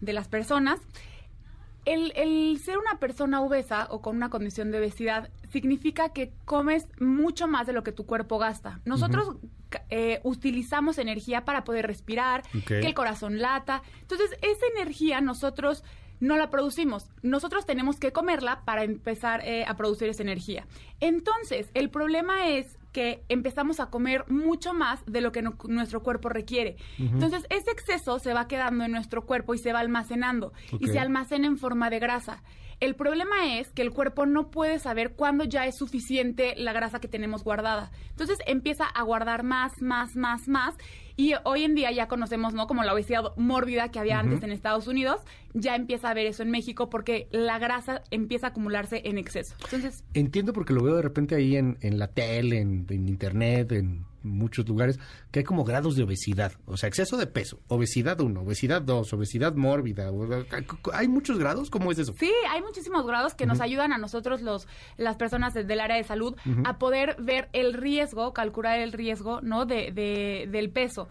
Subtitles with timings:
[0.00, 0.80] de, las personas.
[1.84, 6.88] El, el, ser una persona obesa o con una condición de obesidad significa que comes
[6.98, 8.80] mucho más de lo que tu cuerpo gasta.
[8.86, 9.36] Nosotros
[9.90, 13.82] eh, utilizamos energía para poder respirar, que el corazón lata.
[14.00, 15.84] Entonces, esa energía nosotros
[16.24, 17.10] no la producimos.
[17.22, 20.66] Nosotros tenemos que comerla para empezar eh, a producir esa energía.
[21.00, 26.28] Entonces, el problema es que empezamos a comer mucho más de lo que nuestro cuerpo
[26.28, 26.76] requiere.
[26.98, 31.00] Entonces, ese exceso se va quedando en nuestro cuerpo y se va almacenando y se
[31.00, 32.42] almacena en forma de grasa.
[32.80, 37.00] El problema es que el cuerpo no puede saber cuándo ya es suficiente la grasa
[37.00, 37.90] que tenemos guardada.
[38.10, 40.74] Entonces empieza a guardar más, más, más, más.
[41.16, 42.66] Y hoy en día ya conocemos, ¿no?
[42.66, 45.20] Como la obesidad mórbida que había antes en Estados Unidos,
[45.52, 49.54] ya empieza a ver eso en México porque la grasa empieza a acumularse en exceso.
[49.64, 50.04] Entonces.
[50.14, 54.04] Entiendo porque lo veo de repente ahí en, en la tele, en, en internet, en
[54.24, 54.98] muchos lugares,
[55.30, 59.12] que hay como grados de obesidad, o sea, exceso de peso, obesidad 1, obesidad 2,
[59.12, 60.10] obesidad mórbida,
[60.92, 61.70] ¿hay muchos grados?
[61.70, 62.14] ¿Cómo es eso?
[62.18, 66.04] Sí, hay muchísimos grados que nos ayudan a nosotros, los las personas del área de
[66.04, 71.08] salud, a poder ver el riesgo, calcular el riesgo, ¿no?, de, de del peso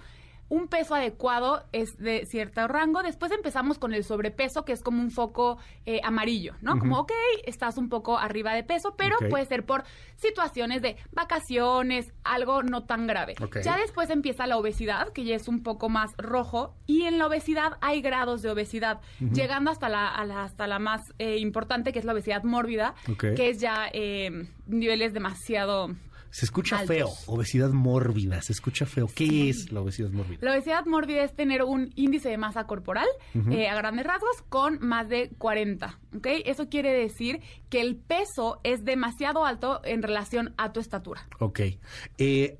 [0.49, 3.01] un peso adecuado es de cierto rango.
[3.01, 6.77] Después empezamos con el sobrepeso, que es como un foco eh, amarillo, ¿no?
[6.77, 7.11] Como, ok,
[7.45, 9.83] estás un poco arriba de peso, pero puede ser por
[10.15, 13.35] situaciones de vacaciones, algo no tan grave.
[13.63, 17.27] Ya después empieza la obesidad, que ya es un poco más rojo, y en la
[17.27, 22.05] obesidad hay grados de obesidad, llegando hasta la, hasta la más eh, importante, que es
[22.05, 25.89] la obesidad mórbida, que es ya eh, niveles demasiado
[26.33, 29.07] se escucha feo, obesidad mórbida, se escucha feo.
[29.13, 30.39] ¿Qué es la obesidad mórbida?
[30.41, 33.05] La obesidad mórbida es tener un índice de masa corporal
[33.51, 36.27] eh, a grandes rasgos con más de 40, ¿ok?
[36.45, 41.27] Eso quiere decir que el peso es demasiado alto en relación a tu estatura.
[41.37, 41.59] Ok.
[42.17, 42.57] Eh,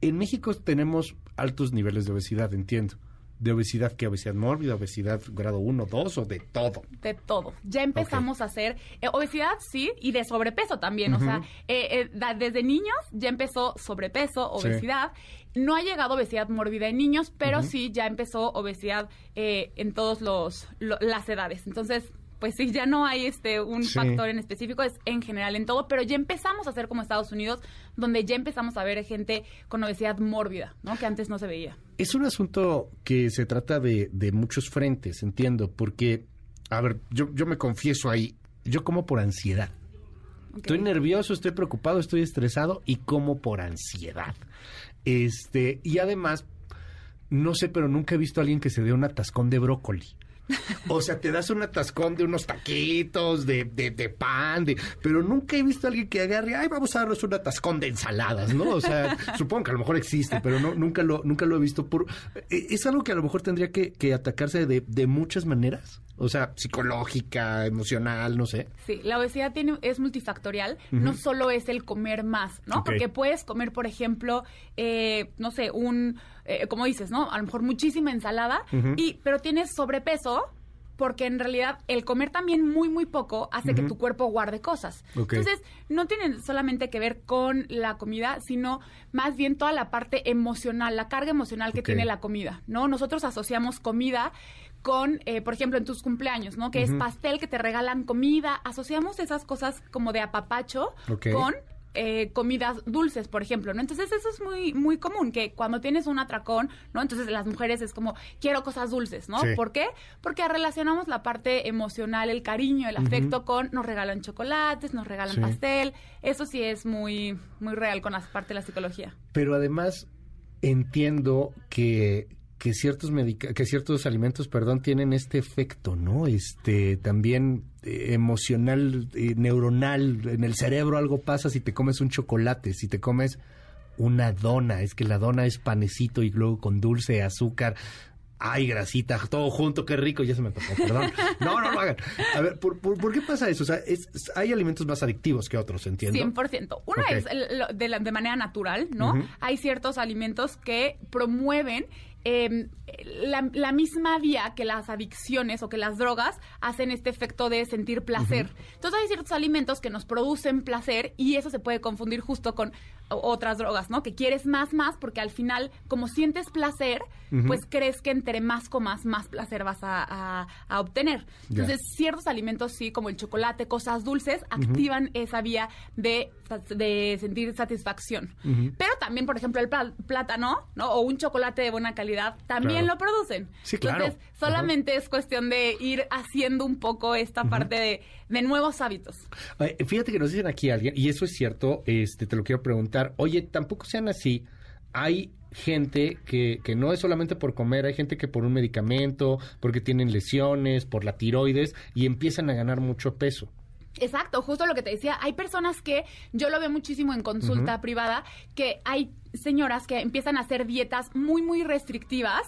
[0.00, 2.98] en México tenemos altos niveles de obesidad, entiendo
[3.42, 6.82] de obesidad, que obesidad mórbida, obesidad grado 1, 2 o de todo.
[7.00, 7.54] De todo.
[7.64, 11.12] Ya empezamos a hacer eh, obesidad, sí, y de sobrepeso también.
[11.14, 15.10] O sea, eh, eh, desde niños ya empezó sobrepeso, obesidad.
[15.56, 20.20] No ha llegado obesidad mórbida en niños, pero sí ya empezó obesidad en todas
[20.78, 21.66] las edades.
[21.66, 25.64] Entonces, pues sí, ya no hay este un factor en específico, es en general en
[25.64, 27.60] todo, pero ya empezamos a hacer como Estados Unidos,
[27.96, 30.96] donde ya empezamos a ver gente con obesidad mórbida, ¿no?
[30.96, 31.76] Que antes no se veía.
[32.02, 36.24] Es un asunto que se trata de, de muchos frentes, entiendo, porque,
[36.68, 39.70] a ver, yo, yo me confieso ahí, yo como por ansiedad.
[40.56, 44.34] Estoy nervioso, estoy preocupado, estoy estresado y como por ansiedad.
[45.04, 46.44] Este, y además,
[47.30, 50.16] no sé, pero nunca he visto a alguien que se dé un atascón de brócoli.
[50.88, 55.56] O sea, te das un atascón de unos taquitos, de, de, pan, de, pero nunca
[55.56, 58.70] he visto a alguien que agarre, ay, vamos a darnos un atascón de ensaladas, ¿no?
[58.70, 61.60] O sea, supongo que a lo mejor existe, pero no, nunca lo, nunca lo he
[61.60, 61.86] visto.
[61.86, 62.06] Por,
[62.50, 66.00] e, es algo que a lo mejor tendría que, que atacarse de, de muchas maneras.
[66.22, 68.68] O sea, psicológica, emocional, no sé.
[68.86, 70.78] Sí, la obesidad tiene, es multifactorial.
[70.92, 72.84] No solo es el comer más, ¿no?
[72.84, 74.44] Porque puedes comer, por ejemplo,
[74.76, 77.28] eh, no sé, un, eh, como dices, ¿no?
[77.28, 78.64] A lo mejor muchísima ensalada,
[78.96, 80.48] y, pero tienes sobrepeso
[80.96, 85.04] porque en realidad el comer también muy, muy poco hace que tu cuerpo guarde cosas.
[85.16, 88.78] Entonces, no tiene solamente que ver con la comida, sino
[89.10, 92.86] más bien toda la parte emocional, la carga emocional que tiene la comida, ¿no?
[92.86, 94.32] Nosotros asociamos comida
[94.82, 96.70] con, eh, por ejemplo, en tus cumpleaños, ¿no?
[96.70, 98.60] Que es pastel, que te regalan comida.
[98.64, 100.94] Asociamos esas cosas como de apapacho
[101.32, 101.54] con
[101.94, 103.80] eh, comidas dulces, por ejemplo, ¿no?
[103.82, 107.02] Entonces eso es muy, muy común, que cuando tienes un atracón, ¿no?
[107.02, 109.38] Entonces las mujeres es como, quiero cosas dulces, ¿no?
[109.56, 109.88] ¿Por qué?
[110.22, 115.38] Porque relacionamos la parte emocional, el cariño, el afecto con, nos regalan chocolates, nos regalan
[115.40, 115.92] pastel,
[116.22, 119.14] eso sí es muy, muy real con la parte de la psicología.
[119.32, 120.06] Pero además
[120.62, 122.28] entiendo que
[122.62, 123.10] que ciertos
[123.56, 126.28] que ciertos alimentos, perdón, tienen este efecto, ¿no?
[126.28, 132.08] Este también eh, emocional, eh, neuronal, en el cerebro algo pasa si te comes un
[132.08, 133.40] chocolate, si te comes
[133.98, 137.74] una dona, es que la dona es panecito y luego con dulce, azúcar,
[138.38, 141.10] ay, grasita, todo junto, qué rico, ya se me pasó, perdón.
[141.40, 141.96] No, no lo hagan.
[142.36, 143.64] A ver, ¿por, por, qué pasa eso?
[143.64, 146.18] O sea, es, hay alimentos más adictivos que otros, entiendo.
[146.18, 146.82] 100%.
[146.86, 149.14] Una es de, la, de, manera natural, ¿no?
[149.40, 151.86] Hay ciertos alimentos que promueven
[152.24, 152.68] eh,
[153.24, 158.02] la, misma vía que las adicciones o que las drogas hacen este efecto de sentir
[158.02, 158.50] placer.
[158.74, 162.72] Entonces hay ciertos alimentos que nos producen placer y eso se puede confundir justo con
[163.12, 164.02] otras drogas, ¿no?
[164.02, 167.02] Que quieres más, más, porque al final, como sientes placer,
[167.46, 171.26] pues crees que entre más comas, más placer vas a, obtener.
[171.48, 176.30] Entonces, ciertos alimentos, sí, como el chocolate, cosas dulces, activan esa vía de,
[176.68, 178.34] de sentir satisfacción.
[178.42, 180.92] Pero también, por ejemplo, el plátano, ¿no?
[180.92, 183.48] O un chocolate de buena calidad, también lo producen.
[183.62, 184.04] Sí, claro.
[184.04, 189.28] Entonces, solamente es cuestión de ir haciendo un poco esta parte de, de, nuevos hábitos.
[189.86, 193.14] Fíjate que nos dicen aquí alguien, y eso es cierto, este te lo quiero preguntar.
[193.16, 194.44] Oye, tampoco sean así.
[194.92, 199.38] Hay gente que, que no es solamente por comer, hay gente que por un medicamento,
[199.60, 203.48] porque tienen lesiones, por la tiroides, y empiezan a ganar mucho peso.
[203.98, 205.18] Exacto, justo lo que te decía.
[205.20, 208.24] Hay personas que yo lo veo muchísimo en consulta privada,
[208.54, 212.42] que hay señoras que empiezan a hacer dietas muy, muy restrictivas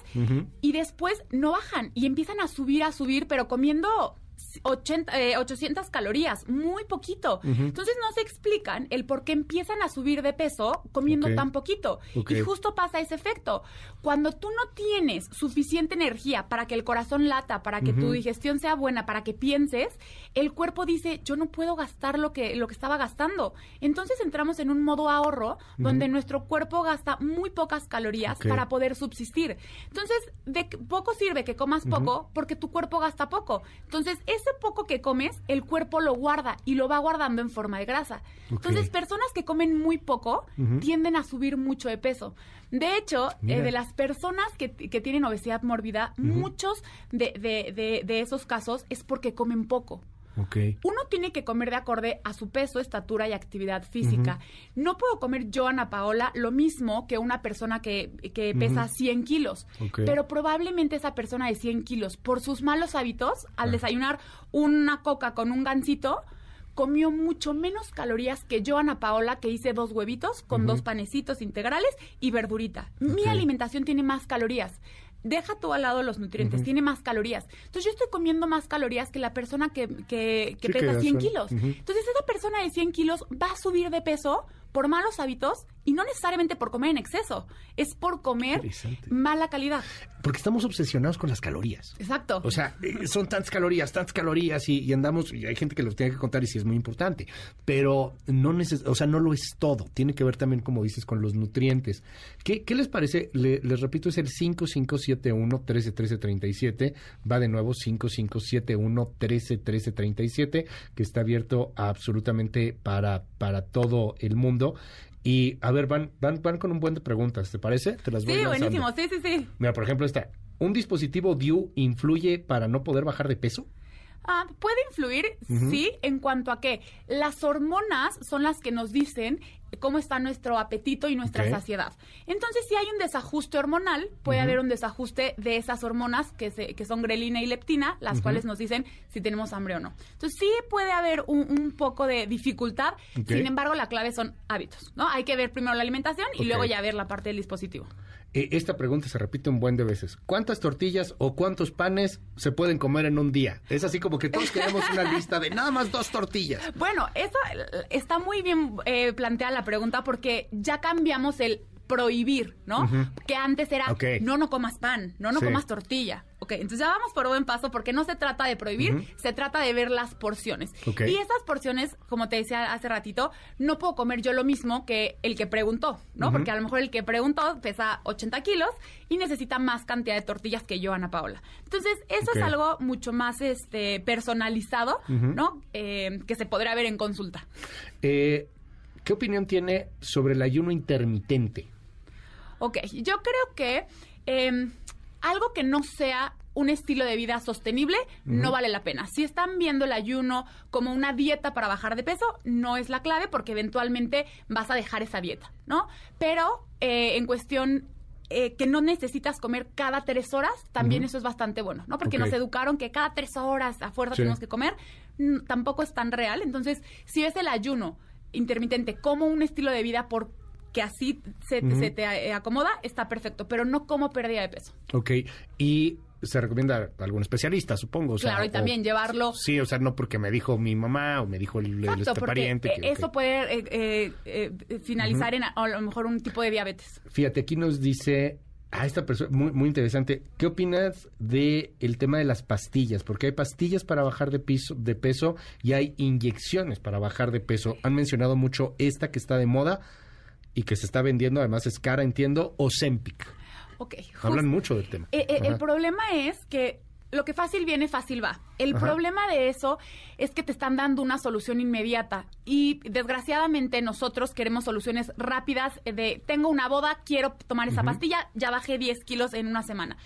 [0.61, 4.17] y después no bajan y empiezan a subir, a subir, pero comiendo
[4.63, 7.41] 80, 800 eh, calorías, muy poquito.
[7.43, 12.01] Entonces no se explican el por qué empiezan a subir de peso comiendo tan poquito.
[12.15, 13.63] Y justo pasa ese efecto.
[14.03, 18.59] Cuando tú no tienes suficiente energía para que el corazón lata, para que tu digestión
[18.59, 19.99] sea buena, para que pienses,
[20.35, 23.55] el cuerpo dice, yo no puedo gastar lo que, lo que estaba gastando.
[23.81, 28.95] Entonces entramos en un modo ahorro donde nuestro cuerpo gasta muy pocas calorías para poder
[28.95, 29.57] subsistir.
[29.89, 30.17] Entonces,
[30.47, 33.63] de poco sirve que comas poco porque tu cuerpo gasta poco.
[33.85, 37.79] Entonces, ese poco que comes, el cuerpo lo guarda y lo va guardando en forma
[37.79, 38.23] de grasa.
[38.51, 40.47] Entonces, personas que comen muy poco
[40.81, 42.35] tienden a subir mucho de peso.
[42.71, 47.33] De hecho, eh, de las personas que, tienen obesidad mórbida, muchos de,
[48.05, 50.03] de esos casos es porque comen poco.
[50.83, 54.39] Uno tiene que comer de acorde a su peso, estatura y actividad física.
[54.75, 58.11] No puedo comer yo, Ana Paola, lo mismo que una persona que,
[58.59, 59.67] pesa 100 kilos.
[59.95, 64.19] Pero probablemente esa persona de 100 kilos, por sus malos hábitos, al desayunar
[64.53, 66.23] una coca con un gansito,
[66.75, 71.41] comió mucho menos calorías que yo, Ana Paola, que hice dos huevitos con dos panecitos
[71.41, 71.91] integrales
[72.21, 72.91] y verdurita.
[72.99, 74.81] Mi alimentación tiene más calorías
[75.25, 77.49] deja tú al lado los nutrientes, tiene más calorías.
[77.67, 81.51] Entonces yo estoy comiendo más calorías que la persona que, que, pesa 100 kilos.
[81.51, 85.93] Entonces esa persona de 100 kilos va a subir de peso por malos hábitos y
[85.93, 87.47] no necesariamente por comer en exceso,
[87.77, 88.63] es por comer
[89.11, 89.85] mala calidad.
[90.23, 91.95] Porque estamos obsesionados con las calorías.
[91.99, 92.41] Exacto.
[92.45, 95.97] O sea, eh, son tantas calorías, tantas calorías y, andamos, y hay gente que los
[95.97, 97.27] tiene que contar y sí es muy importante,
[97.65, 99.87] pero no neces o sea, no lo es todo.
[99.93, 102.03] Tiene que ver también, como dices, con los nutrientes.
[102.43, 103.31] ¿Qué, les parece?
[103.35, 106.95] les repito, es el 5571-131337.
[107.31, 114.75] Va de nuevo 5571-131337, que está abierto absolutamente para, para todo el mundo.
[115.25, 117.95] Y a ver, van, van, van con un buen de preguntas, ¿te parece?
[117.95, 119.49] Te las voy Sí, buenísimo, sí, sí, sí.
[119.59, 120.31] Mira, por ejemplo, esta.
[120.59, 123.67] ¿Un dispositivo DIU influye para no poder bajar de peso?
[124.25, 129.41] Ah, puede influir, sí, en cuanto a que las hormonas son las que nos dicen
[129.79, 131.93] cómo está nuestro apetito y nuestra saciedad.
[132.27, 136.75] Entonces, si hay un desajuste hormonal, puede haber un desajuste de esas hormonas que, se,
[136.75, 139.93] que son grelina y leptina, las cuales nos dicen si tenemos hambre o no.
[140.13, 145.09] Entonces, sí puede haber un, poco de dificultad, sin embargo, la clave son hábitos, ¿no?
[145.09, 147.87] Hay que ver primero la alimentación y luego ya ver la parte del dispositivo.
[148.35, 150.19] Eh, esta pregunta se repite un buen de veces.
[150.27, 153.63] ¿Cuántas tortillas o cuántos panes se pueden comer en un día?
[153.71, 156.61] Es así como que todos queremos una lista de nada más dos tortillas.
[156.75, 162.57] Bueno, eso eh, está muy bien eh, planteada la pregunta porque ya cambiamos el prohibir,
[162.67, 162.91] ¿no?
[163.27, 166.25] Que antes era, no, no comas pan, no, no comas tortilla.
[166.45, 169.61] Ok, entonces ya vamos por buen paso porque no se trata de prohibir, se trata
[169.61, 170.75] de ver las porciones.
[170.85, 175.17] Y esas porciones, como te decía hace ratito, no puedo comer yo lo mismo que
[175.23, 176.31] el que preguntó, ¿no?
[176.33, 178.69] Porque a lo mejor el que preguntó pesa 80 kilos
[179.09, 181.43] y necesita más cantidad de tortillas que yo, Ana Paola.
[181.65, 185.63] Entonces, eso es algo mucho más este personalizado, ¿no?
[185.73, 187.47] Eh, que se podrá ver en consulta.
[188.03, 188.51] Eh,
[189.03, 191.69] ¿Qué opinión tiene sobre el ayuno intermitente?
[192.59, 193.87] Ok, yo creo que
[194.27, 194.73] em,
[195.25, 199.07] algo que no sea un estilo de vida sostenible no vale la pena.
[199.09, 203.03] Si están viendo el ayuno como una dieta para bajar de peso, no es la
[203.03, 205.89] clave porque eventualmente vas a dejar esa dieta, ¿no?
[206.19, 207.89] Pero eh, en cuestión
[208.31, 211.99] eh, que no necesitas comer cada tres horas, también eso es bastante bueno, ¿no?
[211.99, 214.77] Porque nos educaron que cada tres horas a fuerza tenemos que comer,
[215.49, 216.41] tampoco es tan real.
[216.43, 217.99] Entonces, si ves el ayuno
[218.33, 220.31] intermitente como un estilo de vida por
[220.75, 224.75] que así se, se te eh, acomoda, está perfecto, pero no como pérdida de peso.
[224.93, 225.13] Ok,
[225.57, 228.17] y se recomienda a algún especialista, supongo.
[228.17, 229.33] claro, y también llevarlo.
[229.35, 232.73] Sí, o sea, no porque me dijo mi mamá o me dijo el, este pariente.
[232.83, 234.53] eso puede eh, eh,
[234.83, 237.01] finalizar en a, lo mejor un tipo de diabetes.
[237.11, 238.41] Fíjate, aquí nos dice
[238.71, 243.05] a esta persona, muy, muy interesante, ¿qué opinas de el tema de las pastillas?
[243.05, 247.39] Porque hay pastillas para bajar de, piso, de peso y hay inyecciones para bajar de
[247.39, 247.77] peso.
[247.85, 249.81] Han mencionado mucho esta que está de moda
[250.55, 253.27] y que se está vendiendo, además es cara, entiendo, Ozempic.
[253.79, 253.95] Ok.
[254.23, 255.09] Hablan mucho del tema.
[255.13, 256.81] Eh, eh, el problema es que
[257.11, 258.41] lo que fácil viene, fácil va.
[258.59, 259.79] El problema de eso
[260.19, 266.23] es que te están dando una solución inmediata y desgraciadamente nosotros queremos soluciones rápidas de
[266.27, 269.97] tengo una boda, quiero tomar esa pastilla, ya bajé 10 kilos en una semana.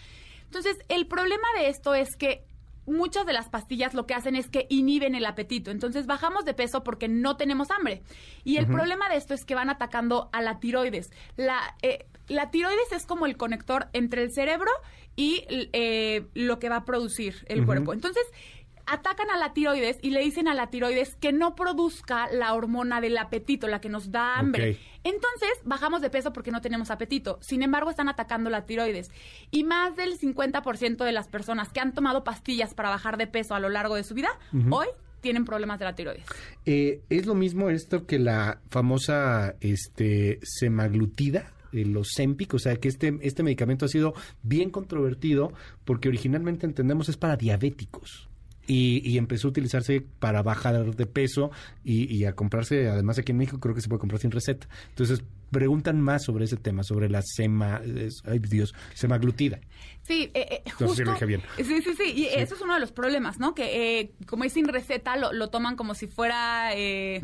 [0.44, 2.44] Entonces, el problema de esto es que
[2.88, 5.70] muchas de las pastillas lo que hacen es que inhiben el apetito.
[5.70, 8.02] Entonces bajamos de peso porque no tenemos hambre.
[8.44, 11.10] Y el problema de esto es que van atacando a la tiroides.
[11.36, 14.70] La, eh, la tiroides es como el conector entre el cerebro
[15.16, 17.92] y eh, lo que va a producir el cuerpo.
[17.92, 18.22] Entonces,
[18.88, 23.00] atacan a la tiroides y le dicen a la tiroides que no produzca la hormona
[23.00, 24.78] del apetito, la que nos da hambre.
[25.04, 27.38] Entonces, bajamos de peso porque no tenemos apetito.
[27.40, 29.10] Sin embargo, están atacando la tiroides.
[29.50, 33.54] Y más del 50% de las personas que han tomado pastillas para bajar de peso
[33.54, 34.30] a lo largo de su vida,
[34.70, 34.86] hoy
[35.20, 36.24] tienen problemas de la tiroides.
[36.64, 41.52] Eh, ¿Es lo mismo esto que la famosa este, semaglutida?
[41.70, 45.52] los Ozempic, o sea que este, este medicamento ha sido bien controvertido
[45.84, 48.27] porque originalmente entendemos es para diabéticos
[48.68, 51.50] y, empezó a utilizarse para bajar de peso
[51.82, 54.68] y, a comprarse, además aquí en México creo que se puede comprar sin receta.
[54.90, 57.80] Entonces, preguntan más sobre ese tema, sobre la sema,
[58.24, 59.58] ay Dios, semaglutida.
[60.02, 61.42] Sí, eh, eh justo, lo dije bien.
[61.56, 63.54] Sí, sí, sí, y eso es uno de los problemas, ¿no?
[63.54, 67.22] Que eh, como es sin receta, lo, toman como si fuera eh,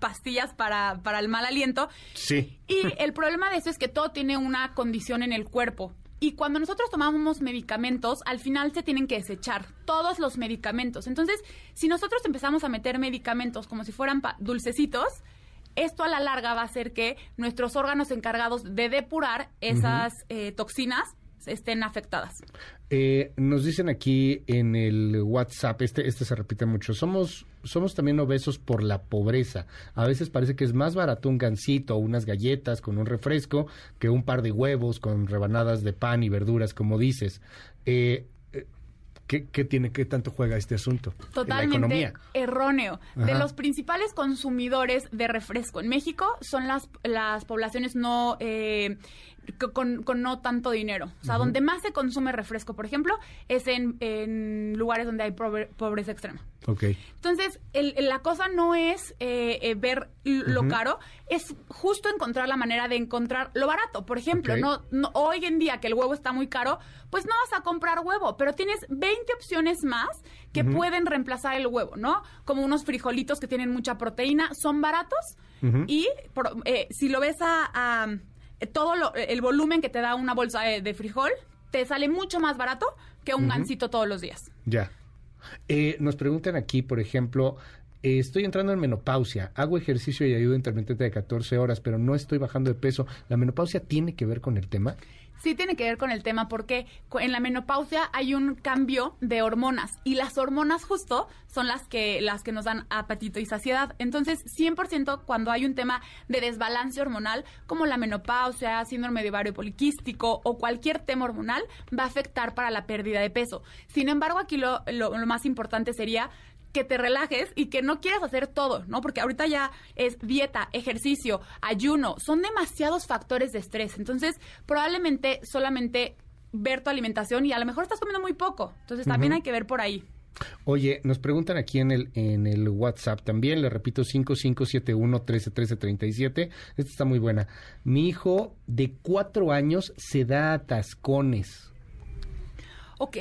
[0.00, 1.90] pastillas para, para el mal aliento.
[2.14, 2.58] Sí.
[2.66, 5.94] Y el problema de eso es que todo tiene una condición en el cuerpo.
[6.20, 11.06] Y cuando nosotros tomamos medicamentos, al final se tienen que desechar todos los medicamentos.
[11.06, 11.42] Entonces,
[11.74, 15.22] si nosotros empezamos a meter medicamentos como si fueran dulcecitos,
[15.76, 20.50] esto a la larga va a hacer que nuestros órganos encargados de depurar esas eh,
[20.50, 21.14] toxinas
[21.48, 22.42] estén afectadas.
[22.90, 28.18] Eh, nos dicen aquí en el WhatsApp, este, este se repite mucho, somos, somos también
[28.20, 29.66] obesos por la pobreza.
[29.94, 33.66] A veces parece que es más barato un gansito o unas galletas con un refresco
[33.98, 37.40] que un par de huevos con rebanadas de pan y verduras, como dices.
[37.84, 38.26] Eh,
[39.28, 41.12] ¿Qué, tiene, qué tanto juega este asunto?
[41.34, 42.98] Totalmente erróneo.
[43.14, 48.96] De los principales consumidores de refresco en México son las, las poblaciones no eh,
[49.72, 51.12] con, no tanto dinero.
[51.22, 56.12] O sea, donde más se consume refresco, por ejemplo, es en, lugares donde hay pobreza
[56.12, 56.40] extrema.
[56.66, 56.84] Ok.
[57.14, 62.88] Entonces, la cosa no es eh, eh, ver lo caro, es justo encontrar la manera
[62.88, 64.04] de encontrar lo barato.
[64.04, 66.78] Por ejemplo, no, hoy en día que el huevo está muy caro,
[67.10, 70.08] pues no vas a comprar huevo, pero tienes 20 opciones más
[70.52, 72.22] que pueden reemplazar el huevo, ¿no?
[72.44, 75.36] Como unos frijolitos que tienen mucha proteína, son baratos
[75.86, 76.08] y
[76.64, 78.18] eh, si lo ves a
[78.66, 81.30] todo lo, eh, el volumen que te da una bolsa de, frijol
[81.70, 82.86] te sale mucho más barato
[83.24, 84.50] que un gansito todos los días.
[84.64, 84.90] Ya.
[85.68, 87.56] Eh, nos preguntan aquí, por ejemplo,
[88.02, 92.38] estoy entrando en menopausia, hago ejercicio y ayuda intermitente de 14 horas, pero no estoy
[92.38, 93.06] bajando de peso.
[93.28, 94.96] ¿La menopausia tiene que ver con el tema?
[95.38, 96.86] Sí tiene que ver con el tema porque
[97.18, 102.20] en la menopausia hay un cambio de hormonas y las hormonas justo son las que
[102.20, 103.94] las que nos dan apetito y saciedad.
[103.98, 109.54] Entonces, 100% cuando hay un tema de desbalance hormonal como la menopausia, síndrome de ovario
[109.54, 111.62] poliquístico o cualquier tema hormonal
[111.96, 113.62] va a afectar para la pérdida de peso.
[113.86, 116.30] Sin embargo, aquí lo, lo más importante sería
[116.72, 119.00] que te relajes y que no quieras hacer todo, ¿no?
[119.00, 123.98] Porque ahorita ya es dieta, ejercicio, ayuno, son demasiados factores de estrés.
[123.98, 126.16] Entonces, probablemente solamente
[126.52, 128.74] ver tu alimentación y a lo mejor estás comiendo muy poco.
[128.82, 130.04] Entonces, también hay que ver por ahí.
[130.64, 136.50] Oye, nos preguntan aquí en el, en el WhatsApp también, le repito, 5571-131337.
[136.76, 137.48] Esta está muy buena.
[137.84, 141.72] Mi hijo de cuatro años se da atascones.
[142.98, 143.16] Ok.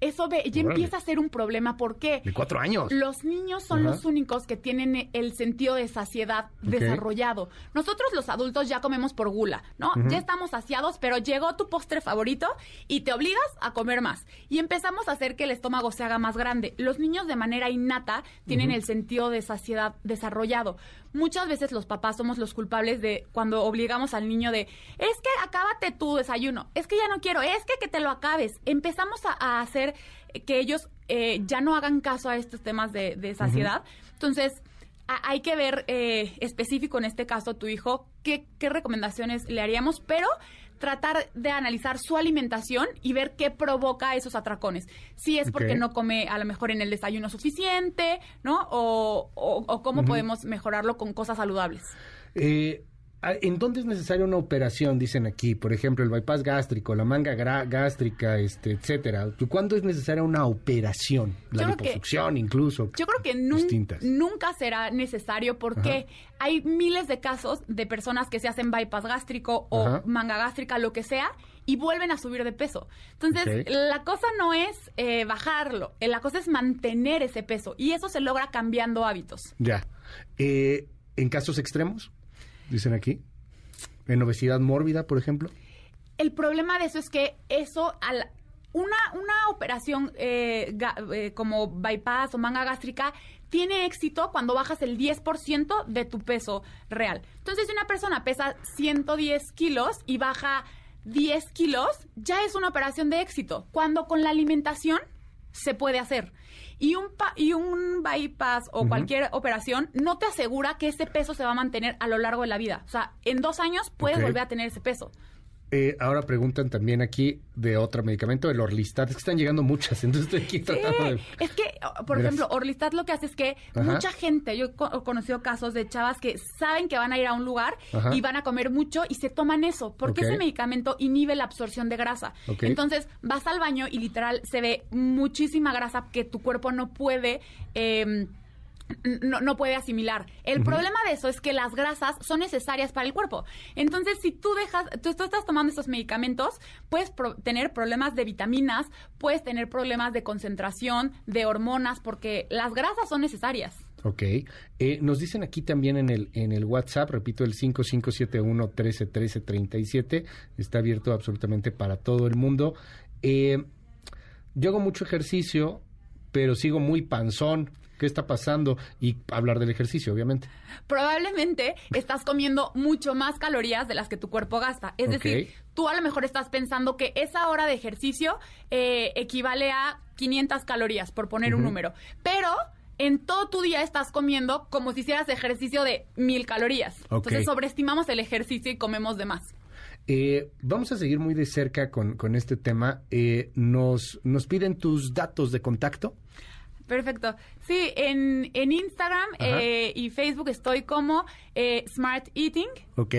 [0.00, 1.76] Eso ve, ya empieza a ser un problema.
[1.76, 2.20] ¿Por qué?
[2.24, 2.92] De cuatro años.
[2.92, 7.48] Los niños son los únicos que tienen el sentido de saciedad desarrollado.
[7.74, 9.92] Nosotros los adultos ya comemos por gula, ¿no?
[10.08, 12.46] Ya estamos saciados, pero llegó tu postre favorito
[12.88, 14.26] y te obligas a comer más.
[14.48, 16.74] Y empezamos a hacer que el estómago se haga más grande.
[16.76, 20.76] Los niños de manera innata tienen el sentido de saciedad desarrollado.
[21.12, 24.62] Muchas veces los papás somos los culpables de cuando obligamos al niño de,
[24.98, 28.10] es que acábate tu desayuno, es que ya no quiero, es que que te lo
[28.10, 28.60] acabes.
[28.64, 29.94] Empezamos a, hacer
[30.46, 33.82] que ellos eh, ya no hagan caso a estos temas de, saciedad.
[34.14, 34.62] Entonces,
[35.06, 40.00] hay que ver eh, específico en este caso tu hijo qué, qué recomendaciones le haríamos,
[40.00, 40.26] pero
[40.78, 44.86] tratar de analizar su alimentación y ver qué provoca esos atracones.
[45.16, 48.68] Si es porque no come a lo mejor en el desayuno suficiente, ¿no?
[48.70, 51.82] O, o, cómo podemos mejorarlo con cosas saludables.
[52.34, 52.84] Eh,
[53.22, 54.98] ¿En dónde es necesaria una operación?
[54.98, 59.30] Dicen aquí, por ejemplo, el bypass gástrico, la manga gástrica, este, etcétera.
[59.48, 61.34] ¿Cuándo es necesaria una operación?
[61.50, 62.92] La liposucción incluso.
[62.96, 66.06] Yo creo que nunca será necesario porque
[66.38, 70.92] hay miles de casos de personas que se hacen bypass gástrico o manga gástrica, lo
[70.92, 71.32] que sea,
[71.64, 72.86] y vuelven a subir de peso.
[73.14, 77.90] Entonces, la cosa no es eh, bajarlo, eh, la cosa es mantener ese peso y
[77.92, 79.40] eso se logra cambiando hábitos.
[79.58, 79.84] Ya.
[80.38, 82.12] Eh, ¿En casos extremos?
[82.70, 83.20] Dicen aquí.
[84.06, 85.50] En obesidad mórbida, por ejemplo.
[86.18, 88.30] El problema de eso es que eso, al,
[88.72, 90.76] una, una operación eh,
[91.12, 93.12] eh, como bypass o manga gástrica
[93.48, 97.22] tiene éxito cuando bajas el 10% de tu peso real.
[97.38, 100.64] Entonces, si una persona pesa 110 kilos y baja
[101.04, 103.66] 10 kilos, ya es una operación de éxito.
[103.70, 104.98] Cuando con la alimentación
[105.56, 106.32] se puede hacer.
[106.78, 111.44] Y un, y un bypass o cualquier operación no te asegura que ese peso se
[111.44, 112.82] va a mantener a lo largo de la vida.
[112.84, 115.10] O sea, en dos años puedes volver a tener ese peso.
[115.72, 119.10] Eh, ahora preguntan también aquí de otro medicamento, el Orlistat.
[119.10, 121.20] Es que están llegando muchas, entonces estoy aquí tratando de...
[121.40, 121.64] Es que,
[122.06, 125.88] por ejemplo, Orlistat lo que hace es que mucha gente, yo he conocido casos de
[125.88, 127.74] chavas que saben que van a ir a un lugar
[128.12, 131.88] y van a comer mucho y se toman eso, porque ese medicamento inhibe la absorción
[131.88, 132.32] de grasa.
[132.60, 137.40] Entonces, vas al baño y literal se ve muchísima grasa que tu cuerpo no puede...
[137.74, 138.26] Eh,
[139.04, 140.26] no, puede asimilar.
[140.44, 143.44] El problema de eso es que las grasas son necesarias para el cuerpo.
[143.74, 147.12] Entonces, si tú dejas, tú, estás tomando estos medicamentos, puedes
[147.42, 148.86] tener problemas de vitaminas,
[149.18, 153.76] puedes tener problemas de concentración, de hormonas, porque las grasas son necesarias.
[154.02, 154.22] Ok.
[154.78, 160.24] Eh, nos dicen aquí también en el, en el WhatsApp, repito, el 5571 131337,
[160.58, 162.74] está abierto absolutamente para todo el mundo.
[163.22, 163.64] Eh,
[164.54, 165.80] yo hago mucho ejercicio,
[166.30, 170.48] pero sigo muy panzón qué está pasando y hablar del ejercicio, obviamente.
[170.86, 174.94] Probablemente estás comiendo mucho más calorías de las que tu cuerpo gasta.
[174.98, 178.38] Es decir, tú a lo mejor estás pensando que esa hora de ejercicio
[178.70, 181.92] eh, equivale a 500 calorías, por poner un número.
[182.22, 182.48] Pero
[182.98, 186.96] en todo tu día estás comiendo como si hicieras ejercicio de mil calorías.
[187.10, 189.54] Entonces sobreestimamos el ejercicio y comemos de más.
[190.08, 193.02] Eh, vamos a seguir muy de cerca con, con este tema.
[193.10, 196.14] Eh, nos, nos piden tus datos de contacto.
[196.86, 197.34] Perfecto.
[197.60, 202.68] Sí, en, en Instagram eh, y Facebook estoy como eh, Smart Eating.
[202.96, 203.14] Ok.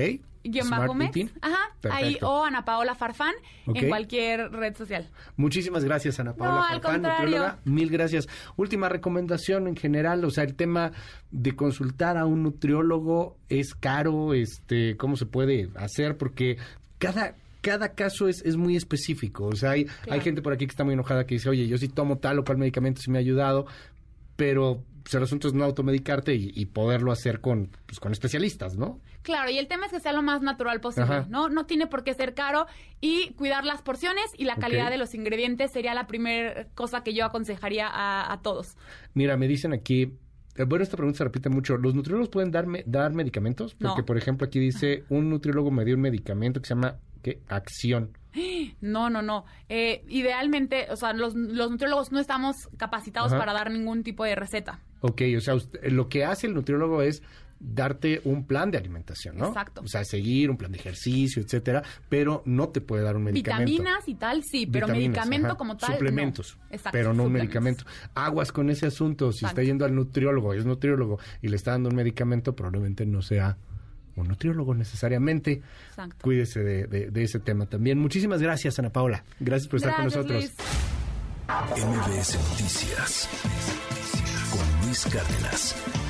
[0.50, 0.96] Guión bajo
[1.42, 1.58] Ajá.
[1.92, 3.34] Ahí, o Ana Paola Farfán
[3.66, 5.10] en cualquier red social.
[5.36, 7.60] Muchísimas gracias, Ana Paola no, Farfán, nutrióloga.
[7.66, 8.28] Mil gracias.
[8.56, 10.92] Última recomendación en general, o sea, el tema
[11.32, 16.18] de consultar a un nutriólogo es caro, este, ¿cómo se puede hacer?
[16.18, 16.58] Porque
[16.98, 17.36] cada
[17.68, 19.48] cada caso es, es muy específico.
[19.48, 21.78] O sea, hay, hay gente por aquí que está muy enojada que dice, oye, yo
[21.78, 23.66] sí tomo tal o cual medicamento, sí me ha ayudado,
[24.38, 29.02] pero pues, el asunto es no automedicarte y, poderlo hacer con, pues, con especialistas, ¿no?
[29.22, 31.50] Claro, y el tema es que sea lo más natural posible, ¿no?
[31.50, 32.68] No tiene por qué ser caro
[33.02, 37.14] y cuidar las porciones y la calidad de los ingredientes sería la primera cosa que
[37.14, 38.78] yo aconsejaría a, todos.
[39.14, 40.14] Mira, me dicen aquí,
[40.56, 41.76] eh, bueno, esta pregunta se repite mucho.
[41.76, 43.76] ¿Los nutriólogos pueden darme, dar medicamentos?
[43.76, 46.98] Porque, por ejemplo, aquí dice, un nutriólogo me dio un medicamento que se llama
[47.48, 48.18] acción.
[48.82, 49.46] No, no, no.
[49.68, 54.36] Eh, idealmente, o sea, los, los, nutriólogos no estamos capacitados para dar ningún tipo de
[54.36, 54.80] receta.
[55.02, 57.24] Ok, o sea, lo que hace el nutriólogo es
[57.60, 59.48] darte un plan de alimentación, ¿no?
[59.48, 59.82] Exacto.
[59.82, 63.72] O sea, seguir un plan de ejercicio, etcétera, pero no te puede dar un medicamento.
[63.72, 65.94] Vitaminas y tal, sí, pero medicamento como tal.
[65.94, 66.58] Suplementos.
[66.70, 66.92] Exacto.
[66.92, 67.86] Pero no un medicamento.
[68.14, 69.32] Aguas con ese asunto.
[69.32, 73.22] Si está yendo al nutriólogo, es nutriólogo y le está dando un medicamento, probablemente no
[73.22, 73.58] sea
[74.22, 75.62] un nutriólogo necesariamente.
[75.90, 76.16] Exacto.
[76.22, 78.00] Cuídese de, ese tema también.
[78.00, 79.24] Muchísimas gracias, Ana Paola.
[79.40, 80.52] Gracias por estar con nosotros.
[81.48, 83.30] MBS Noticias
[84.52, 86.07] con Luis Cárdenas.